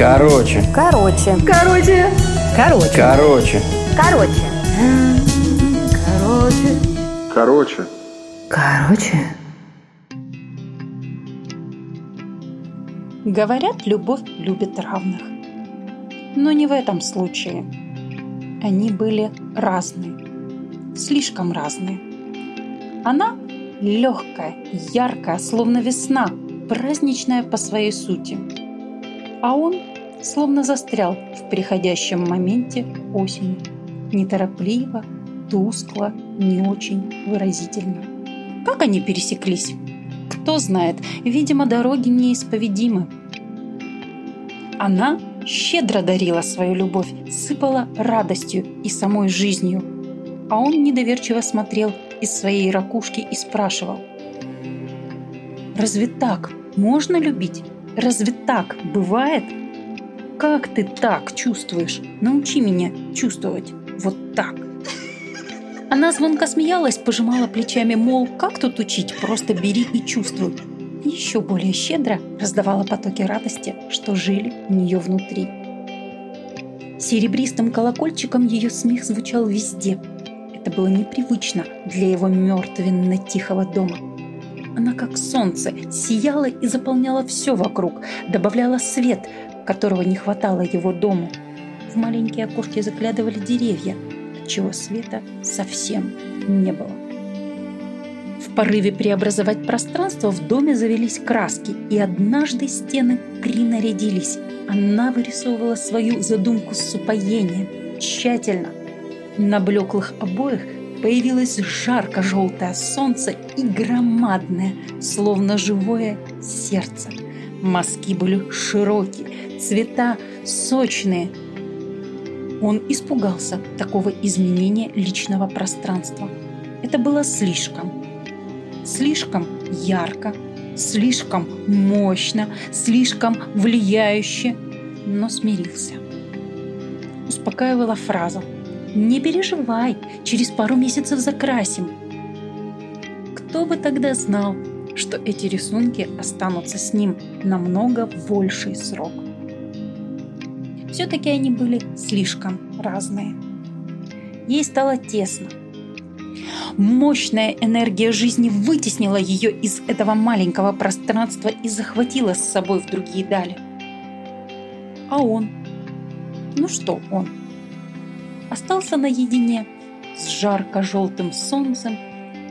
[0.00, 0.64] Короче.
[0.74, 1.36] Короче.
[1.44, 2.06] Короче.
[2.56, 2.90] Короче.
[2.96, 3.60] Короче.
[3.98, 4.40] Короче.
[6.08, 6.78] Короче.
[7.34, 7.86] Короче.
[8.48, 9.36] Короче.
[13.26, 15.20] Говорят, любовь любит равных.
[16.34, 17.66] Но не в этом случае.
[18.62, 20.96] Они были разные.
[20.96, 22.00] Слишком разные.
[23.04, 23.36] Она
[23.82, 24.54] легкая,
[24.94, 26.30] яркая, словно весна,
[26.70, 28.38] праздничная по своей сути.
[29.42, 29.74] А он
[30.22, 33.58] словно застрял в приходящем моменте осени.
[34.12, 35.04] Неторопливо,
[35.50, 38.02] тускло, не очень выразительно.
[38.64, 39.72] Как они пересеклись?
[40.30, 43.08] Кто знает, видимо, дороги неисповедимы.
[44.78, 49.82] Она щедро дарила свою любовь, сыпала радостью и самой жизнью.
[50.50, 53.98] А он недоверчиво смотрел из своей ракушки и спрашивал.
[55.76, 57.62] «Разве так можно любить?
[57.96, 59.44] Разве так бывает?
[60.40, 62.00] Как ты так чувствуешь?
[62.22, 64.54] Научи меня чувствовать вот так».
[65.90, 70.56] Она звонко смеялась, пожимала плечами, мол, как тут учить, просто бери и чувствуй.
[71.04, 75.46] И еще более щедро раздавала потоки радости, что жили у нее внутри.
[76.98, 80.00] Серебристым колокольчиком ее смех звучал везде.
[80.54, 83.98] Это было непривычно для его мертвенно-тихого дома.
[84.74, 89.28] Она, как солнце, сияла и заполняла все вокруг, добавляла свет,
[89.72, 91.30] которого не хватало его дому.
[91.94, 93.94] В маленькие окошки заглядывали деревья–
[94.50, 96.12] чего света совсем
[96.48, 96.90] не было.
[98.40, 104.38] В порыве преобразовать пространство в доме завелись краски, и однажды стены принарядились.
[104.68, 108.70] Она вырисовывала свою задумку с упоением, тщательно.
[109.38, 110.62] На блеклых обоях
[111.00, 117.10] появилось жарко-желтое солнце и громадное, словно живое сердце.
[117.62, 121.30] Мазки были широкие, цвета сочные,
[122.60, 126.28] он испугался такого изменения личного пространства.
[126.82, 128.04] Это было слишком.
[128.84, 130.34] Слишком ярко,
[130.76, 134.56] слишком мощно, слишком влияюще,
[135.06, 135.94] но смирился.
[137.28, 138.42] Успокаивала фраза
[138.94, 141.90] «Не переживай, через пару месяцев закрасим».
[143.34, 144.54] Кто бы тогда знал,
[144.94, 149.12] что эти рисунки останутся с ним намного больший срок.
[150.92, 153.34] Все-таки они были слишком разные.
[154.48, 155.46] Ей стало тесно.
[156.76, 163.24] Мощная энергия жизни вытеснила ее из этого маленького пространства и захватила с собой в другие
[163.24, 163.56] дали.
[165.10, 165.50] А он?
[166.56, 167.28] Ну что он?
[168.50, 169.66] Остался наедине
[170.16, 171.96] с жарко-желтым солнцем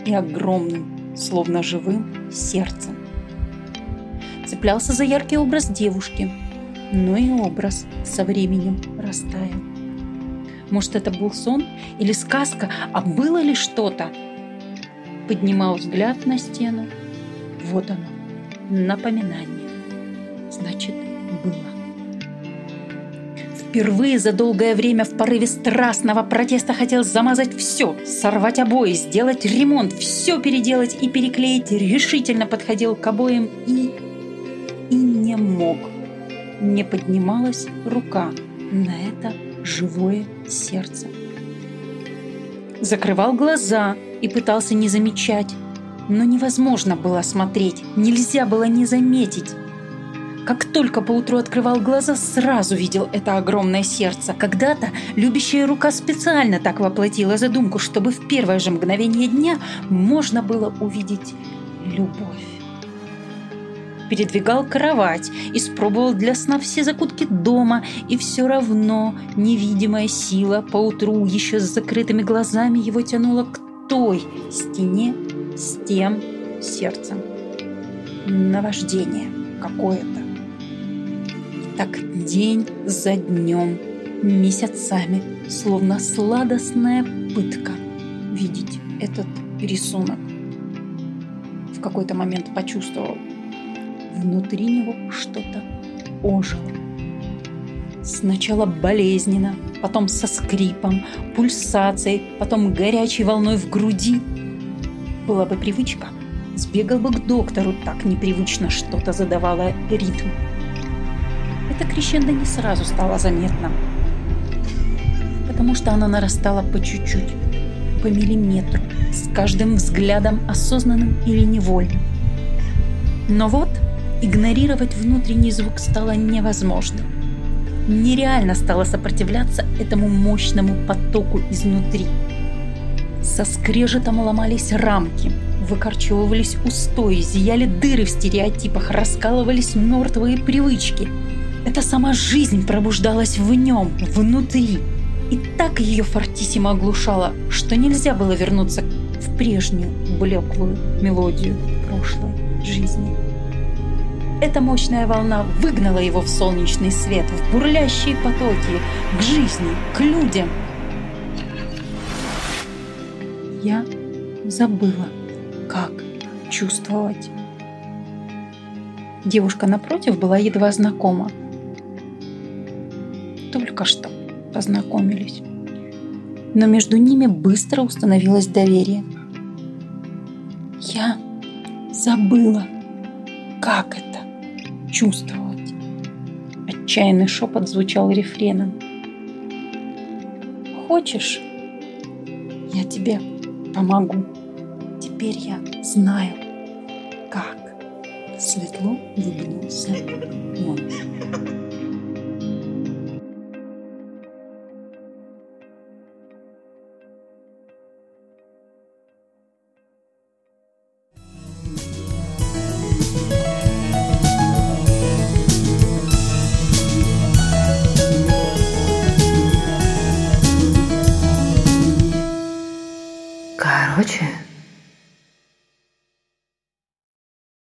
[0.05, 2.95] и огромным, словно живым, сердцем.
[4.47, 6.31] Цеплялся за яркий образ девушки–
[6.91, 9.61] но и образ со временем растаял.
[10.71, 11.65] Может, это был сон
[11.99, 14.11] или сказка, а было ли что-то?
[15.27, 16.87] Поднимал взгляд на стену.
[17.65, 18.07] Вот оно,
[18.69, 19.69] напоминание.
[20.51, 20.95] Значит,
[21.43, 21.78] было.
[23.69, 29.93] Впервые за долгое время в порыве страстного протеста хотел замазать все, сорвать обои, сделать ремонт,
[29.93, 31.71] все переделать и переклеить.
[31.71, 33.91] Решительно подходил к обоям и...
[34.89, 35.77] и не мог
[36.61, 38.31] не поднималась рука
[38.71, 41.07] на это живое сердце.
[42.81, 45.53] Закрывал глаза и пытался не замечать,
[46.07, 49.53] но невозможно было смотреть, нельзя было не заметить.
[50.49, 54.33] Как только поутру открывал глаза, сразу видел это огромное сердце.
[54.33, 59.59] Когда-то любящая рука специально так воплотила задумку, чтобы в первое же мгновение дня
[59.91, 61.35] можно было увидеть
[61.85, 62.43] любовь
[64.09, 71.59] передвигал кровать, испробовал для сна все закутки дома, и все равно невидимая сила поутру еще
[71.59, 75.13] с закрытыми глазами его тянула к той стене
[75.55, 76.19] с тем
[76.59, 77.21] сердцем.
[78.25, 79.27] Наваждение
[79.61, 80.28] какое-то.
[81.79, 83.79] Так день за днем,
[84.21, 87.71] месяцами, словно сладостная пытка
[88.33, 89.27] видеть этот
[89.61, 90.19] рисунок.
[91.73, 93.17] В какой-то момент почувствовал,
[94.13, 95.63] внутри него что-то
[96.21, 96.69] ожило.
[98.03, 101.05] Сначала болезненно, потом со скрипом,
[101.37, 104.19] пульсацией, потом горячей волной в груди.
[105.25, 106.09] Была бы привычка,
[106.57, 110.27] сбегал бы к доктору, так непривычно что-то задавало ритм.
[111.69, 113.71] Это крещендо не сразу стало заметно,
[115.47, 117.33] потому что оно нарастало по чуть-чуть,
[118.01, 118.81] по миллиметру,
[119.11, 122.01] с каждым взглядом осознанным или невольным.
[123.27, 123.69] Но вот–
[124.21, 126.99] Игнорировать внутренний звук стало невозможно.
[127.87, 132.05] Нереально стало сопротивляться этому мощному потоку изнутри.
[133.23, 135.31] Со скрежетом ломались рамки,
[135.69, 141.07] выкорчевывались устои, зияли дыры в стереотипах, раскалывались мертвые привычки.
[141.65, 144.79] Эта сама жизнь пробуждалась в нем, внутри.
[145.29, 151.55] И так ее фортиссимо оглушала, что нельзя было вернуться в прежнюю блеклую мелодию
[151.87, 152.31] прошлой
[152.63, 153.15] жизни.
[154.41, 158.79] Эта мощная волна выгнала его в солнечный свет, в бурлящие потоки,
[159.17, 160.47] к жизни, к людям.
[163.61, 163.85] Я
[164.45, 165.09] забыла,
[165.67, 165.91] как
[166.49, 167.29] чувствовать.
[169.25, 171.29] Девушка напротив была едва знакома.
[173.79, 174.09] Только что
[174.53, 175.41] познакомились.
[176.53, 179.05] Но между ними быстро установилось доверие.
[180.81, 181.17] Я
[181.93, 182.67] забыла,
[183.61, 184.19] как это
[184.91, 185.73] чувствовать.
[186.67, 188.73] Отчаянный шепот звучал рефреном.
[190.89, 191.39] Хочешь,
[192.73, 193.21] я тебе
[193.73, 194.25] помогу.
[194.99, 196.33] Теперь я знаю,
[197.31, 197.55] как.
[198.37, 199.95] Светло улыбнулся
[200.67, 201.58] он.
[223.99, 224.25] Короче,